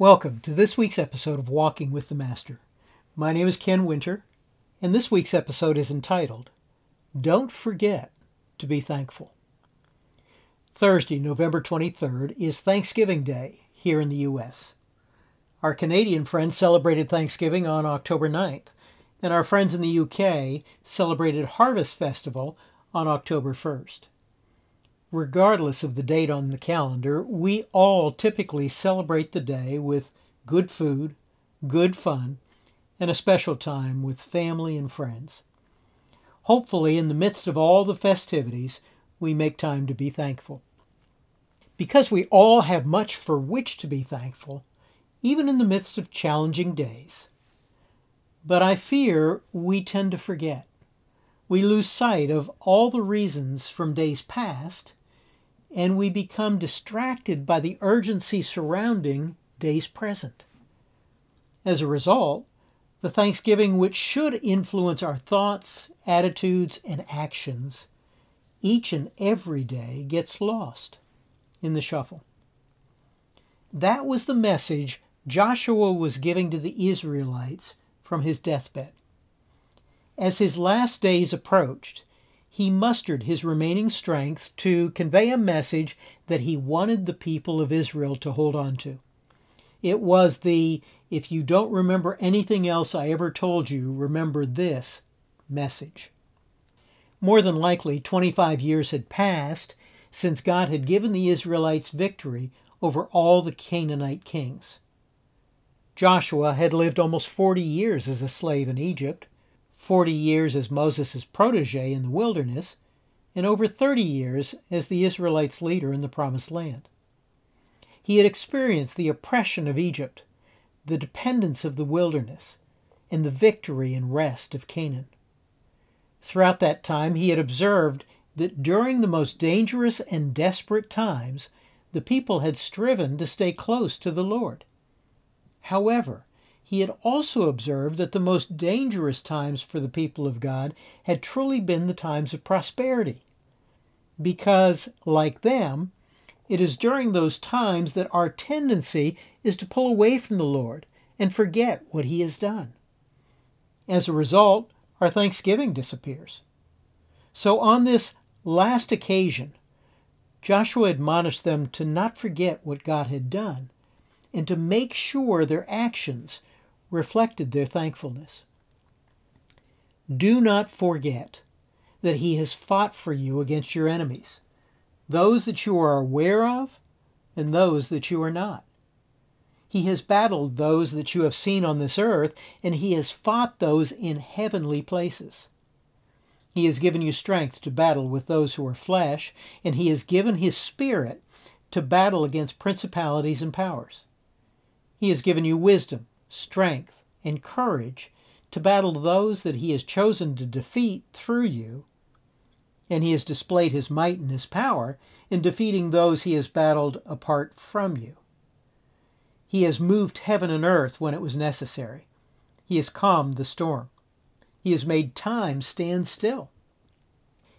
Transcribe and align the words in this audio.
Welcome 0.00 0.40
to 0.44 0.54
this 0.54 0.78
week's 0.78 0.98
episode 0.98 1.38
of 1.38 1.50
Walking 1.50 1.90
with 1.90 2.08
the 2.08 2.14
Master. 2.14 2.58
My 3.14 3.34
name 3.34 3.46
is 3.46 3.58
Ken 3.58 3.84
Winter, 3.84 4.24
and 4.80 4.94
this 4.94 5.10
week's 5.10 5.34
episode 5.34 5.76
is 5.76 5.90
entitled 5.90 6.48
Don't 7.20 7.52
Forget 7.52 8.10
to 8.56 8.66
Be 8.66 8.80
Thankful. 8.80 9.34
Thursday, 10.74 11.18
November 11.18 11.60
23rd, 11.60 12.34
is 12.38 12.62
Thanksgiving 12.62 13.24
Day 13.24 13.60
here 13.74 14.00
in 14.00 14.08
the 14.08 14.16
U.S. 14.16 14.72
Our 15.62 15.74
Canadian 15.74 16.24
friends 16.24 16.56
celebrated 16.56 17.10
Thanksgiving 17.10 17.66
on 17.66 17.84
October 17.84 18.30
9th, 18.30 18.68
and 19.20 19.34
our 19.34 19.44
friends 19.44 19.74
in 19.74 19.82
the 19.82 19.98
UK 19.98 20.62
celebrated 20.82 21.44
Harvest 21.44 21.94
Festival 21.94 22.56
on 22.94 23.06
October 23.06 23.52
1st. 23.52 24.04
Regardless 25.12 25.82
of 25.82 25.96
the 25.96 26.04
date 26.04 26.30
on 26.30 26.50
the 26.50 26.58
calendar, 26.58 27.20
we 27.20 27.64
all 27.72 28.12
typically 28.12 28.68
celebrate 28.68 29.32
the 29.32 29.40
day 29.40 29.76
with 29.76 30.12
good 30.46 30.70
food, 30.70 31.16
good 31.66 31.96
fun, 31.96 32.38
and 33.00 33.10
a 33.10 33.14
special 33.14 33.56
time 33.56 34.04
with 34.04 34.20
family 34.20 34.76
and 34.76 34.92
friends. 34.92 35.42
Hopefully, 36.42 36.96
in 36.96 37.08
the 37.08 37.14
midst 37.14 37.48
of 37.48 37.56
all 37.56 37.84
the 37.84 37.96
festivities, 37.96 38.78
we 39.18 39.34
make 39.34 39.56
time 39.56 39.84
to 39.88 39.94
be 39.94 40.10
thankful. 40.10 40.62
Because 41.76 42.12
we 42.12 42.26
all 42.26 42.62
have 42.62 42.86
much 42.86 43.16
for 43.16 43.36
which 43.36 43.78
to 43.78 43.88
be 43.88 44.02
thankful, 44.02 44.64
even 45.22 45.48
in 45.48 45.58
the 45.58 45.64
midst 45.64 45.98
of 45.98 46.12
challenging 46.12 46.72
days. 46.72 47.26
But 48.46 48.62
I 48.62 48.76
fear 48.76 49.40
we 49.52 49.82
tend 49.82 50.12
to 50.12 50.18
forget. 50.18 50.66
We 51.48 51.62
lose 51.62 51.88
sight 51.88 52.30
of 52.30 52.48
all 52.60 52.90
the 52.90 53.02
reasons 53.02 53.68
from 53.68 53.92
days 53.92 54.22
past 54.22 54.92
and 55.74 55.96
we 55.96 56.10
become 56.10 56.58
distracted 56.58 57.46
by 57.46 57.60
the 57.60 57.78
urgency 57.80 58.42
surrounding 58.42 59.36
days 59.58 59.86
present. 59.86 60.44
As 61.64 61.80
a 61.80 61.86
result, 61.86 62.46
the 63.00 63.10
Thanksgiving 63.10 63.78
which 63.78 63.96
should 63.96 64.40
influence 64.42 65.02
our 65.02 65.16
thoughts, 65.16 65.90
attitudes, 66.06 66.80
and 66.84 67.04
actions 67.10 67.86
each 68.62 68.92
and 68.92 69.10
every 69.18 69.64
day 69.64 70.04
gets 70.06 70.40
lost 70.40 70.98
in 71.62 71.72
the 71.72 71.80
shuffle. 71.80 72.22
That 73.72 74.06
was 74.06 74.26
the 74.26 74.34
message 74.34 75.00
Joshua 75.26 75.92
was 75.92 76.18
giving 76.18 76.50
to 76.50 76.58
the 76.58 76.88
Israelites 76.88 77.74
from 78.02 78.22
his 78.22 78.38
deathbed. 78.38 78.92
As 80.18 80.38
his 80.38 80.58
last 80.58 81.00
days 81.00 81.32
approached, 81.32 82.04
he 82.52 82.68
mustered 82.68 83.22
his 83.22 83.44
remaining 83.44 83.88
strength 83.88 84.54
to 84.56 84.90
convey 84.90 85.30
a 85.30 85.38
message 85.38 85.96
that 86.26 86.40
he 86.40 86.56
wanted 86.56 87.06
the 87.06 87.14
people 87.14 87.60
of 87.60 87.70
Israel 87.70 88.16
to 88.16 88.32
hold 88.32 88.56
on 88.56 88.76
to. 88.76 88.98
It 89.82 90.00
was 90.00 90.38
the, 90.38 90.82
if 91.10 91.30
you 91.30 91.44
don't 91.44 91.70
remember 91.70 92.18
anything 92.20 92.68
else 92.68 92.92
I 92.92 93.08
ever 93.08 93.30
told 93.30 93.70
you, 93.70 93.92
remember 93.92 94.44
this 94.44 95.00
message. 95.48 96.10
More 97.20 97.40
than 97.40 97.56
likely, 97.56 98.00
25 98.00 98.60
years 98.60 98.90
had 98.90 99.08
passed 99.08 99.76
since 100.10 100.40
God 100.40 100.68
had 100.68 100.86
given 100.86 101.12
the 101.12 101.28
Israelites 101.30 101.90
victory 101.90 102.50
over 102.82 103.04
all 103.06 103.42
the 103.42 103.52
Canaanite 103.52 104.24
kings. 104.24 104.80
Joshua 105.94 106.54
had 106.54 106.72
lived 106.72 106.98
almost 106.98 107.28
40 107.28 107.60
years 107.60 108.08
as 108.08 108.22
a 108.22 108.28
slave 108.28 108.68
in 108.68 108.78
Egypt. 108.78 109.26
40 109.80 110.12
years 110.12 110.54
as 110.54 110.70
Moses' 110.70 111.24
protege 111.24 111.90
in 111.94 112.02
the 112.02 112.10
wilderness, 112.10 112.76
and 113.34 113.46
over 113.46 113.66
30 113.66 114.02
years 114.02 114.54
as 114.70 114.88
the 114.88 115.06
Israelites' 115.06 115.62
leader 115.62 115.90
in 115.90 116.02
the 116.02 116.08
Promised 116.08 116.50
Land. 116.50 116.86
He 118.02 118.18
had 118.18 118.26
experienced 118.26 118.96
the 118.96 119.08
oppression 119.08 119.66
of 119.66 119.78
Egypt, 119.78 120.22
the 120.84 120.98
dependence 120.98 121.64
of 121.64 121.76
the 121.76 121.84
wilderness, 121.86 122.58
and 123.10 123.24
the 123.24 123.30
victory 123.30 123.94
and 123.94 124.14
rest 124.14 124.54
of 124.54 124.66
Canaan. 124.66 125.06
Throughout 126.20 126.60
that 126.60 126.84
time, 126.84 127.14
he 127.14 127.30
had 127.30 127.38
observed 127.38 128.04
that 128.36 128.62
during 128.62 129.00
the 129.00 129.08
most 129.08 129.38
dangerous 129.38 130.00
and 130.00 130.34
desperate 130.34 130.90
times, 130.90 131.48
the 131.94 132.02
people 132.02 132.40
had 132.40 132.58
striven 132.58 133.16
to 133.16 133.26
stay 133.26 133.50
close 133.50 133.96
to 133.96 134.10
the 134.10 134.24
Lord. 134.24 134.62
However, 135.62 136.22
he 136.70 136.82
had 136.82 136.94
also 137.02 137.48
observed 137.48 137.96
that 137.96 138.12
the 138.12 138.20
most 138.20 138.56
dangerous 138.56 139.20
times 139.20 139.60
for 139.60 139.80
the 139.80 139.88
people 139.88 140.24
of 140.28 140.38
God 140.38 140.72
had 141.02 141.20
truly 141.20 141.58
been 141.58 141.88
the 141.88 141.94
times 141.94 142.32
of 142.32 142.44
prosperity. 142.44 143.24
Because, 144.22 144.88
like 145.04 145.40
them, 145.40 145.90
it 146.48 146.60
is 146.60 146.76
during 146.76 147.10
those 147.10 147.40
times 147.40 147.94
that 147.94 148.06
our 148.12 148.28
tendency 148.28 149.16
is 149.42 149.56
to 149.56 149.66
pull 149.66 149.88
away 149.88 150.16
from 150.16 150.38
the 150.38 150.44
Lord 150.44 150.86
and 151.18 151.34
forget 151.34 151.82
what 151.90 152.04
He 152.04 152.20
has 152.20 152.38
done. 152.38 152.72
As 153.88 154.06
a 154.06 154.12
result, 154.12 154.70
our 155.00 155.10
thanksgiving 155.10 155.72
disappears. 155.72 156.40
So, 157.32 157.58
on 157.58 157.82
this 157.82 158.14
last 158.44 158.92
occasion, 158.92 159.54
Joshua 160.40 160.90
admonished 160.90 161.42
them 161.42 161.66
to 161.70 161.84
not 161.84 162.16
forget 162.16 162.60
what 162.62 162.84
God 162.84 163.08
had 163.08 163.28
done 163.28 163.70
and 164.32 164.46
to 164.46 164.54
make 164.54 164.94
sure 164.94 165.44
their 165.44 165.68
actions 165.68 166.42
reflected 166.90 167.52
their 167.52 167.66
thankfulness. 167.66 168.42
Do 170.14 170.40
not 170.40 170.70
forget 170.70 171.40
that 172.02 172.16
he 172.16 172.36
has 172.36 172.52
fought 172.52 172.94
for 172.94 173.12
you 173.12 173.40
against 173.40 173.74
your 173.74 173.86
enemies, 173.86 174.40
those 175.08 175.44
that 175.44 175.66
you 175.66 175.78
are 175.78 175.98
aware 175.98 176.46
of 176.46 176.80
and 177.36 177.54
those 177.54 177.88
that 177.88 178.10
you 178.10 178.22
are 178.22 178.32
not. 178.32 178.64
He 179.68 179.84
has 179.84 180.02
battled 180.02 180.56
those 180.56 180.90
that 180.92 181.14
you 181.14 181.22
have 181.22 181.34
seen 181.34 181.64
on 181.64 181.78
this 181.78 181.96
earth, 181.96 182.34
and 182.62 182.74
he 182.74 182.94
has 182.94 183.12
fought 183.12 183.60
those 183.60 183.92
in 183.92 184.18
heavenly 184.18 184.82
places. 184.82 185.46
He 186.52 186.66
has 186.66 186.80
given 186.80 187.02
you 187.02 187.12
strength 187.12 187.60
to 187.60 187.70
battle 187.70 188.08
with 188.08 188.26
those 188.26 188.56
who 188.56 188.66
are 188.66 188.74
flesh, 188.74 189.32
and 189.62 189.76
he 189.76 189.88
has 189.88 190.02
given 190.02 190.36
his 190.36 190.56
spirit 190.56 191.22
to 191.70 191.80
battle 191.80 192.24
against 192.24 192.58
principalities 192.58 193.42
and 193.42 193.52
powers. 193.52 194.02
He 194.98 195.08
has 195.10 195.22
given 195.22 195.44
you 195.44 195.56
wisdom 195.56 196.06
strength, 196.30 197.02
and 197.22 197.42
courage 197.42 198.10
to 198.50 198.60
battle 198.60 198.92
those 198.92 199.42
that 199.42 199.56
he 199.56 199.72
has 199.72 199.84
chosen 199.84 200.34
to 200.36 200.46
defeat 200.46 201.04
through 201.12 201.44
you, 201.44 201.84
and 202.88 203.04
he 203.04 203.12
has 203.12 203.24
displayed 203.24 203.72
his 203.72 203.90
might 203.90 204.18
and 204.18 204.30
his 204.30 204.46
power 204.46 204.98
in 205.28 205.42
defeating 205.42 205.90
those 205.90 206.22
he 206.22 206.32
has 206.32 206.48
battled 206.48 207.02
apart 207.04 207.54
from 207.54 207.96
you. 207.96 208.16
He 209.46 209.64
has 209.64 209.78
moved 209.78 210.18
heaven 210.18 210.50
and 210.50 210.64
earth 210.64 211.00
when 211.00 211.14
it 211.14 211.20
was 211.20 211.36
necessary. 211.36 212.06
He 212.64 212.76
has 212.76 212.88
calmed 212.88 213.36
the 213.36 213.44
storm. 213.44 213.90
He 214.62 214.72
has 214.72 214.86
made 214.86 215.14
time 215.14 215.62
stand 215.62 216.08
still. 216.08 216.50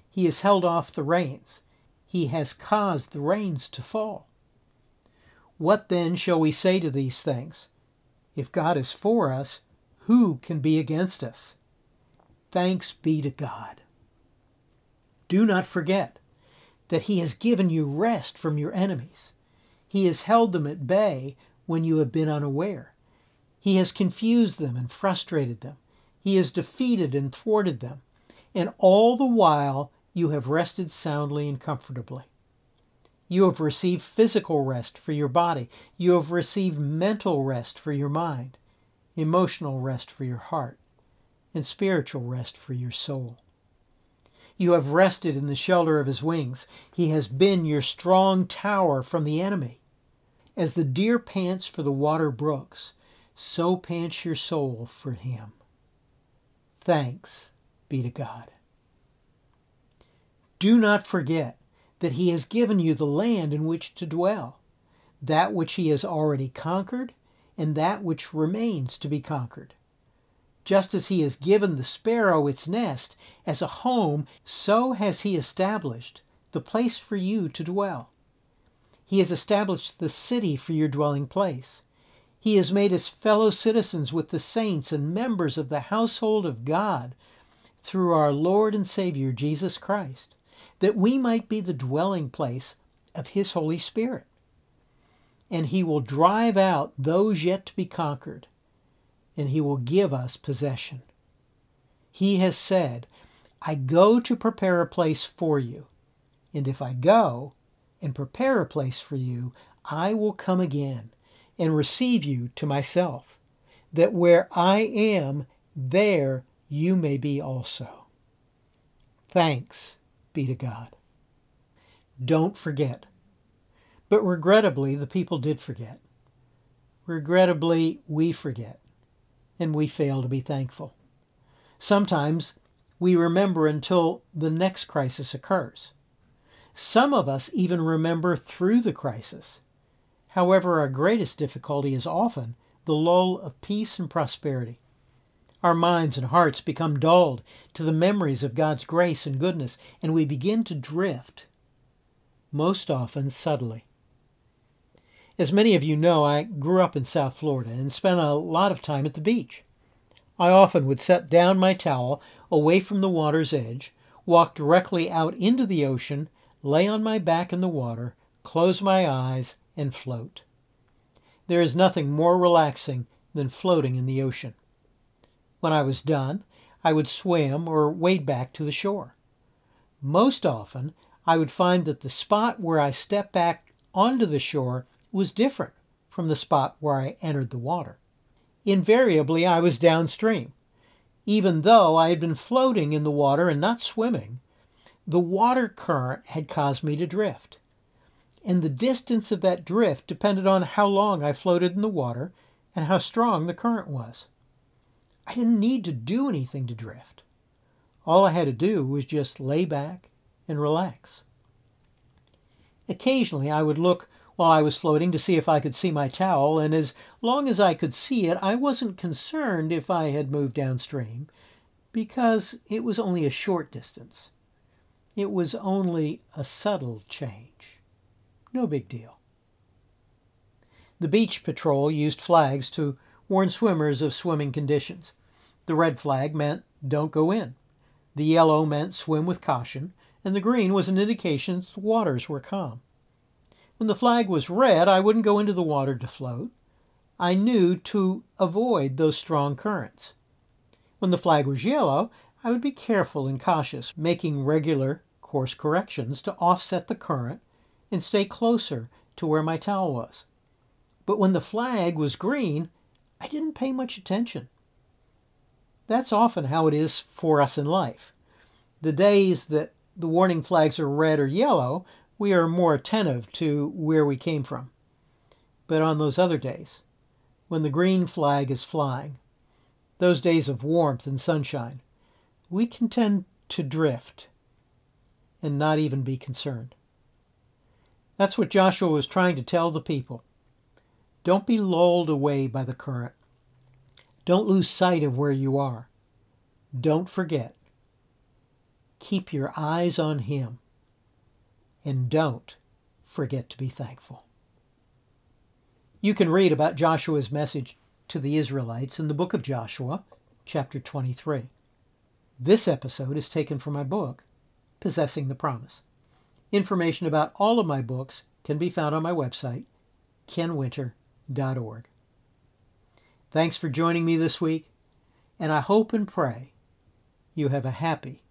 He 0.09 0.25
has 0.25 0.41
held 0.41 0.65
off 0.65 0.93
the 0.93 1.03
rains. 1.03 1.61
He 2.05 2.27
has 2.27 2.53
caused 2.53 3.11
the 3.11 3.21
rains 3.21 3.69
to 3.69 3.81
fall. 3.81 4.27
What 5.57 5.89
then 5.89 6.15
shall 6.15 6.39
we 6.39 6.51
say 6.51 6.79
to 6.79 6.89
these 6.89 7.23
things? 7.23 7.69
If 8.35 8.51
God 8.51 8.77
is 8.77 8.91
for 8.91 9.31
us, 9.31 9.61
who 10.05 10.39
can 10.41 10.59
be 10.59 10.79
against 10.79 11.23
us? 11.23 11.55
Thanks 12.51 12.93
be 12.93 13.21
to 13.21 13.29
God. 13.29 13.81
Do 15.27 15.45
not 15.45 15.65
forget 15.65 16.17
that 16.89 17.03
He 17.03 17.19
has 17.19 17.33
given 17.33 17.69
you 17.69 17.85
rest 17.85 18.37
from 18.37 18.57
your 18.57 18.73
enemies. 18.73 19.31
He 19.87 20.05
has 20.05 20.23
held 20.23 20.51
them 20.51 20.67
at 20.67 20.87
bay 20.87 21.35
when 21.65 21.83
you 21.83 21.97
have 21.97 22.11
been 22.11 22.29
unaware. 22.29 22.93
He 23.59 23.77
has 23.77 23.91
confused 23.91 24.59
them 24.59 24.75
and 24.75 24.91
frustrated 24.91 25.61
them. 25.61 25.77
He 26.23 26.35
has 26.37 26.51
defeated 26.51 27.13
and 27.15 27.33
thwarted 27.33 27.79
them. 27.79 28.01
And 28.53 28.73
all 28.77 29.15
the 29.15 29.25
while 29.25 29.91
you 30.13 30.29
have 30.29 30.47
rested 30.47 30.91
soundly 30.91 31.47
and 31.47 31.59
comfortably. 31.59 32.23
You 33.31 33.45
have 33.45 33.61
received 33.61 34.01
physical 34.01 34.65
rest 34.65 34.97
for 34.97 35.13
your 35.13 35.29
body. 35.29 35.69
You 35.95 36.15
have 36.15 36.33
received 36.33 36.77
mental 36.77 37.45
rest 37.45 37.79
for 37.79 37.93
your 37.93 38.09
mind, 38.09 38.57
emotional 39.15 39.79
rest 39.79 40.11
for 40.11 40.25
your 40.25 40.35
heart, 40.35 40.77
and 41.53 41.65
spiritual 41.65 42.23
rest 42.23 42.57
for 42.57 42.73
your 42.73 42.91
soul. 42.91 43.37
You 44.57 44.73
have 44.73 44.89
rested 44.89 45.37
in 45.37 45.47
the 45.47 45.55
shelter 45.55 46.01
of 46.01 46.07
his 46.07 46.21
wings. 46.21 46.67
He 46.93 47.11
has 47.11 47.29
been 47.29 47.63
your 47.63 47.81
strong 47.81 48.47
tower 48.47 49.01
from 49.01 49.23
the 49.23 49.41
enemy. 49.41 49.79
As 50.57 50.73
the 50.73 50.83
deer 50.83 51.17
pants 51.17 51.65
for 51.65 51.83
the 51.83 51.89
water 51.89 52.31
brooks, 52.31 52.91
so 53.33 53.77
pants 53.77 54.25
your 54.25 54.35
soul 54.35 54.89
for 54.91 55.13
him. 55.13 55.53
Thanks 56.81 57.49
be 57.87 58.03
to 58.03 58.09
God. 58.09 58.51
Do 60.59 60.77
not 60.77 61.07
forget 61.07 61.60
that 62.01 62.13
he 62.13 62.29
has 62.29 62.45
given 62.45 62.79
you 62.79 62.93
the 62.93 63.05
land 63.05 63.53
in 63.53 63.65
which 63.65 63.95
to 63.95 64.05
dwell, 64.05 64.59
that 65.21 65.53
which 65.53 65.73
he 65.73 65.89
has 65.89 66.03
already 66.03 66.49
conquered, 66.49 67.13
and 67.57 67.75
that 67.75 68.03
which 68.03 68.33
remains 68.33 68.97
to 68.97 69.07
be 69.07 69.19
conquered. 69.19 69.73
Just 70.65 70.93
as 70.93 71.07
he 71.07 71.21
has 71.21 71.35
given 71.35 71.75
the 71.75 71.83
sparrow 71.83 72.47
its 72.47 72.67
nest 72.67 73.15
as 73.45 73.61
a 73.61 73.67
home, 73.67 74.27
so 74.43 74.93
has 74.93 75.21
he 75.21 75.35
established 75.35 76.21
the 76.51 76.61
place 76.61 76.97
for 76.97 77.15
you 77.15 77.47
to 77.49 77.63
dwell. 77.63 78.09
He 79.05 79.19
has 79.19 79.31
established 79.31 79.99
the 79.99 80.09
city 80.09 80.55
for 80.55 80.73
your 80.73 80.87
dwelling 80.87 81.27
place. 81.27 81.81
He 82.39 82.55
has 82.55 82.71
made 82.71 82.91
us 82.91 83.07
fellow 83.07 83.51
citizens 83.51 84.11
with 84.11 84.29
the 84.29 84.39
saints 84.39 84.91
and 84.91 85.13
members 85.13 85.57
of 85.57 85.69
the 85.69 85.81
household 85.81 86.45
of 86.45 86.65
God 86.65 87.13
through 87.83 88.13
our 88.13 88.31
Lord 88.31 88.73
and 88.73 88.87
Savior 88.87 89.31
Jesus 89.31 89.77
Christ, 89.77 90.35
that 90.79 90.95
we 90.95 91.17
might 91.17 91.49
be 91.49 91.61
the 91.61 91.73
dwelling 91.73 92.29
place 92.29 92.75
of 93.15 93.29
His 93.29 93.53
Holy 93.53 93.77
Spirit. 93.77 94.25
And 95.49 95.67
He 95.67 95.83
will 95.83 95.99
drive 95.99 96.57
out 96.57 96.93
those 96.97 97.43
yet 97.43 97.65
to 97.67 97.75
be 97.75 97.85
conquered, 97.85 98.47
and 99.35 99.49
He 99.49 99.61
will 99.61 99.77
give 99.77 100.13
us 100.13 100.37
possession. 100.37 101.01
He 102.11 102.37
has 102.37 102.57
said, 102.57 103.07
I 103.61 103.75
go 103.75 104.19
to 104.19 104.35
prepare 104.35 104.81
a 104.81 104.87
place 104.87 105.25
for 105.25 105.59
you. 105.59 105.85
And 106.53 106.67
if 106.67 106.81
I 106.81 106.93
go 106.93 107.51
and 108.01 108.15
prepare 108.15 108.59
a 108.61 108.65
place 108.65 108.99
for 108.99 109.15
you, 109.15 109.51
I 109.85 110.13
will 110.13 110.33
come 110.33 110.59
again 110.59 111.11
and 111.57 111.75
receive 111.75 112.23
you 112.23 112.49
to 112.55 112.65
myself, 112.65 113.37
that 113.93 114.13
where 114.13 114.47
I 114.51 114.79
am, 114.79 115.45
there 115.75 116.43
you 116.67 116.95
may 116.95 117.17
be 117.17 117.39
also. 117.39 118.05
Thanks 119.27 119.97
be 120.33 120.47
to 120.47 120.55
God. 120.55 120.95
Don't 122.23 122.57
forget. 122.57 123.05
But 124.09 124.21
regrettably, 124.23 124.95
the 124.95 125.07
people 125.07 125.37
did 125.39 125.59
forget. 125.59 125.99
Regrettably, 127.05 128.01
we 128.07 128.31
forget, 128.31 128.79
and 129.57 129.73
we 129.73 129.87
fail 129.87 130.21
to 130.21 130.27
be 130.27 130.41
thankful. 130.41 130.93
Sometimes 131.79 132.53
we 132.99 133.15
remember 133.15 133.65
until 133.65 134.21
the 134.33 134.51
next 134.51 134.85
crisis 134.85 135.33
occurs. 135.33 135.91
Some 136.75 137.13
of 137.13 137.27
us 137.27 137.49
even 137.53 137.81
remember 137.81 138.35
through 138.35 138.81
the 138.81 138.93
crisis. 138.93 139.59
However, 140.29 140.79
our 140.79 140.87
greatest 140.87 141.37
difficulty 141.37 141.93
is 141.93 142.05
often 142.05 142.55
the 142.85 142.93
lull 142.93 143.39
of 143.39 143.59
peace 143.61 143.99
and 143.99 144.09
prosperity. 144.09 144.77
Our 145.63 145.75
minds 145.75 146.17
and 146.17 146.27
hearts 146.27 146.59
become 146.59 146.99
dulled 146.99 147.43
to 147.75 147.83
the 147.83 147.91
memories 147.91 148.41
of 148.41 148.55
God's 148.55 148.83
grace 148.83 149.27
and 149.27 149.39
goodness, 149.39 149.77
and 150.01 150.13
we 150.13 150.25
begin 150.25 150.63
to 150.65 150.75
drift, 150.75 151.45
most 152.51 152.89
often 152.89 153.29
subtly. 153.29 153.83
As 155.37 155.53
many 155.53 155.75
of 155.75 155.83
you 155.83 155.95
know, 155.95 156.23
I 156.23 156.43
grew 156.43 156.81
up 156.81 156.95
in 156.95 157.03
South 157.03 157.35
Florida 157.37 157.71
and 157.71 157.91
spent 157.91 158.19
a 158.19 158.33
lot 158.33 158.71
of 158.71 158.81
time 158.81 159.05
at 159.05 159.13
the 159.13 159.21
beach. 159.21 159.63
I 160.39 160.49
often 160.49 160.87
would 160.87 160.99
set 160.99 161.29
down 161.29 161.59
my 161.59 161.75
towel 161.75 162.21
away 162.51 162.79
from 162.79 163.01
the 163.01 163.09
water's 163.09 163.53
edge, 163.53 163.93
walk 164.25 164.55
directly 164.55 165.11
out 165.11 165.35
into 165.35 165.67
the 165.67 165.85
ocean, 165.85 166.29
lay 166.63 166.87
on 166.87 167.03
my 167.03 167.19
back 167.19 167.53
in 167.53 167.61
the 167.61 167.67
water, 167.67 168.15
close 168.43 168.81
my 168.81 169.07
eyes, 169.07 169.55
and 169.77 169.93
float. 169.93 170.41
There 171.47 171.61
is 171.61 171.75
nothing 171.75 172.11
more 172.11 172.37
relaxing 172.37 173.05
than 173.33 173.49
floating 173.49 173.95
in 173.95 174.07
the 174.07 174.21
ocean. 174.21 174.55
When 175.61 175.71
I 175.71 175.81
was 175.81 176.01
done, 176.01 176.43
I 176.83 176.91
would 176.91 177.07
swim 177.07 177.69
or 177.69 177.89
wade 177.89 178.25
back 178.25 178.51
to 178.53 178.65
the 178.65 178.71
shore. 178.71 179.15
Most 180.01 180.45
often, 180.45 180.93
I 181.25 181.37
would 181.37 181.51
find 181.51 181.85
that 181.85 182.01
the 182.01 182.09
spot 182.09 182.59
where 182.59 182.79
I 182.79 182.91
stepped 182.91 183.31
back 183.31 183.71
onto 183.93 184.25
the 184.25 184.39
shore 184.39 184.85
was 185.13 185.31
different 185.31 185.73
from 186.09 186.27
the 186.27 186.35
spot 186.35 186.75
where 186.79 186.95
I 186.95 187.15
entered 187.21 187.51
the 187.51 187.57
water 187.57 187.99
invariably 188.65 189.45
I 189.45 189.59
was 189.59 189.77
downstream. 189.77 190.53
Even 191.25 191.61
though 191.61 191.95
I 191.95 192.09
had 192.09 192.19
been 192.19 192.35
floating 192.35 192.93
in 192.93 193.03
the 193.03 193.11
water 193.11 193.49
and 193.49 193.61
not 193.61 193.81
swimming, 193.81 194.39
the 195.07 195.19
water 195.19 195.67
current 195.67 196.25
had 196.27 196.47
caused 196.47 196.83
me 196.83 196.95
to 196.95 197.07
drift. 197.07 197.57
And 198.43 198.61
the 198.61 198.69
distance 198.69 199.31
of 199.31 199.41
that 199.41 199.65
drift 199.65 200.07
depended 200.07 200.47
on 200.47 200.63
how 200.63 200.87
long 200.87 201.23
I 201.23 201.33
floated 201.33 201.73
in 201.73 201.81
the 201.81 201.87
water 201.87 202.31
and 202.75 202.85
how 202.85 202.97
strong 202.97 203.45
the 203.45 203.53
current 203.53 203.87
was. 203.87 204.27
I 205.31 205.35
didn't 205.35 205.61
need 205.61 205.85
to 205.85 205.93
do 205.93 206.27
anything 206.27 206.67
to 206.67 206.73
drift. 206.73 207.23
All 208.05 208.25
I 208.25 208.31
had 208.31 208.47
to 208.47 208.51
do 208.51 208.85
was 208.85 209.05
just 209.05 209.39
lay 209.39 209.63
back 209.63 210.09
and 210.45 210.59
relax. 210.59 211.21
Occasionally 212.89 213.49
I 213.49 213.61
would 213.61 213.77
look 213.77 214.09
while 214.35 214.51
I 214.51 214.61
was 214.61 214.75
floating 214.75 215.09
to 215.13 215.19
see 215.19 215.37
if 215.37 215.47
I 215.47 215.61
could 215.61 215.73
see 215.73 215.89
my 215.89 216.09
towel, 216.09 216.59
and 216.59 216.73
as 216.73 216.93
long 217.21 217.47
as 217.47 217.61
I 217.61 217.73
could 217.75 217.93
see 217.93 218.27
it, 218.27 218.39
I 218.41 218.55
wasn't 218.55 218.97
concerned 218.97 219.71
if 219.71 219.89
I 219.89 220.09
had 220.09 220.31
moved 220.31 220.53
downstream, 220.53 221.27
because 221.93 222.57
it 222.67 222.83
was 222.83 222.99
only 222.99 223.25
a 223.25 223.29
short 223.29 223.71
distance. 223.71 224.31
It 225.15 225.31
was 225.31 225.55
only 225.55 226.23
a 226.35 226.43
subtle 226.43 227.03
change. 227.07 227.79
No 228.51 228.67
big 228.67 228.89
deal. 228.89 229.19
The 230.99 231.07
beach 231.07 231.45
patrol 231.45 231.89
used 231.89 232.19
flags 232.19 232.69
to 232.71 232.97
warn 233.29 233.49
swimmers 233.49 234.01
of 234.01 234.13
swimming 234.13 234.51
conditions. 234.51 235.13
The 235.71 235.77
red 235.77 236.01
flag 236.01 236.35
meant 236.35 236.65
don't 236.85 237.13
go 237.13 237.31
in. 237.31 237.55
The 238.13 238.25
yellow 238.25 238.65
meant 238.65 238.93
swim 238.93 239.25
with 239.25 239.39
caution, 239.39 239.93
and 240.21 240.35
the 240.35 240.41
green 240.41 240.73
was 240.73 240.89
an 240.89 240.97
indication 240.97 241.65
the 241.73 241.79
waters 241.79 242.27
were 242.27 242.41
calm. 242.41 242.81
When 243.77 243.87
the 243.87 243.95
flag 243.95 244.27
was 244.27 244.49
red, 244.49 244.89
I 244.89 244.99
wouldn't 244.99 245.23
go 245.23 245.39
into 245.39 245.53
the 245.53 245.63
water 245.63 245.95
to 245.95 246.07
float. 246.07 246.51
I 247.17 247.35
knew 247.35 247.77
to 247.77 248.25
avoid 248.37 248.97
those 248.97 249.17
strong 249.17 249.55
currents. 249.55 250.11
When 250.99 251.11
the 251.11 251.17
flag 251.17 251.47
was 251.47 251.63
yellow, 251.63 252.11
I 252.43 252.51
would 252.51 252.59
be 252.59 252.71
careful 252.71 253.25
and 253.25 253.39
cautious, 253.39 253.95
making 253.95 254.43
regular 254.43 255.03
course 255.21 255.53
corrections 255.53 256.21
to 256.23 256.35
offset 256.35 256.89
the 256.89 256.95
current 256.95 257.39
and 257.89 258.03
stay 258.03 258.25
closer 258.25 258.89
to 259.15 259.25
where 259.25 259.41
my 259.41 259.55
towel 259.55 259.93
was. 259.93 260.25
But 261.05 261.17
when 261.17 261.31
the 261.31 261.39
flag 261.39 261.95
was 261.95 262.17
green, 262.17 262.67
I 263.21 263.27
didn't 263.29 263.55
pay 263.55 263.71
much 263.71 263.97
attention. 263.97 264.49
That's 265.91 266.13
often 266.13 266.45
how 266.45 266.67
it 266.67 266.73
is 266.73 267.01
for 267.01 267.41
us 267.41 267.57
in 267.57 267.65
life. 267.65 268.13
The 268.81 268.93
days 268.93 269.47
that 269.47 269.73
the 269.93 270.07
warning 270.07 270.41
flags 270.41 270.79
are 270.79 270.89
red 270.89 271.19
or 271.19 271.27
yellow, 271.27 271.83
we 272.17 272.31
are 272.31 272.47
more 272.47 272.73
attentive 272.73 273.29
to 273.33 273.73
where 273.75 274.05
we 274.05 274.15
came 274.15 274.43
from. 274.43 274.71
But 275.67 275.81
on 275.81 275.97
those 275.97 276.17
other 276.17 276.37
days, 276.37 276.81
when 277.49 277.63
the 277.63 277.69
green 277.69 278.07
flag 278.07 278.49
is 278.49 278.63
flying, 278.63 279.17
those 279.97 280.21
days 280.21 280.47
of 280.47 280.63
warmth 280.63 281.05
and 281.07 281.19
sunshine, 281.19 281.81
we 282.49 282.67
can 282.67 282.87
tend 282.87 283.25
to 283.49 283.61
drift 283.61 284.29
and 285.43 285.59
not 285.59 285.77
even 285.77 286.03
be 286.03 286.15
concerned. 286.15 286.73
That's 288.15 288.37
what 288.37 288.47
Joshua 288.47 288.87
was 288.87 289.07
trying 289.07 289.35
to 289.35 289.43
tell 289.43 289.71
the 289.71 289.81
people. 289.81 290.23
Don't 291.25 291.45
be 291.45 291.59
lulled 291.59 292.09
away 292.09 292.47
by 292.47 292.63
the 292.63 292.73
current. 292.73 293.11
Don't 294.23 294.47
lose 294.47 294.69
sight 294.69 295.03
of 295.03 295.17
where 295.17 295.31
you 295.31 295.57
are. 295.57 295.89
Don't 296.79 297.09
forget. 297.09 297.55
Keep 298.99 299.33
your 299.33 299.51
eyes 299.57 299.99
on 299.99 300.19
Him. 300.19 300.59
And 301.83 302.09
don't 302.09 302.55
forget 303.05 303.49
to 303.49 303.57
be 303.57 303.67
thankful. 303.67 304.25
You 305.99 306.13
can 306.13 306.29
read 306.29 306.51
about 306.51 306.75
Joshua's 306.75 307.31
message 307.31 307.77
to 308.07 308.19
the 308.19 308.37
Israelites 308.37 308.99
in 308.99 309.07
the 309.07 309.13
book 309.13 309.33
of 309.33 309.43
Joshua, 309.43 310.03
chapter 310.45 310.79
23. 310.79 311.49
This 312.39 312.67
episode 312.67 313.17
is 313.17 313.27
taken 313.27 313.59
from 313.59 313.73
my 313.73 313.83
book, 313.83 314.23
Possessing 314.79 315.27
the 315.27 315.35
Promise. 315.35 315.81
Information 316.51 317.05
about 317.05 317.33
all 317.35 317.59
of 317.59 317.67
my 317.67 317.81
books 317.81 318.23
can 318.43 318.57
be 318.57 318.69
found 318.69 318.95
on 318.95 319.03
my 319.03 319.11
website, 319.11 319.65
kenwinter.org. 320.27 321.85
Thanks 323.29 323.57
for 323.57 323.69
joining 323.69 324.05
me 324.05 324.17
this 324.17 324.39
week, 324.39 324.65
and 325.39 325.51
I 325.51 325.59
hope 325.59 325.93
and 325.93 326.07
pray 326.07 326.51
you 327.33 327.49
have 327.49 327.65
a 327.65 327.71
happy 327.71 328.23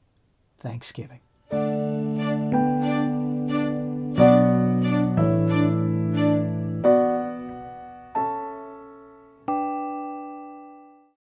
Thanksgiving. 0.58 1.20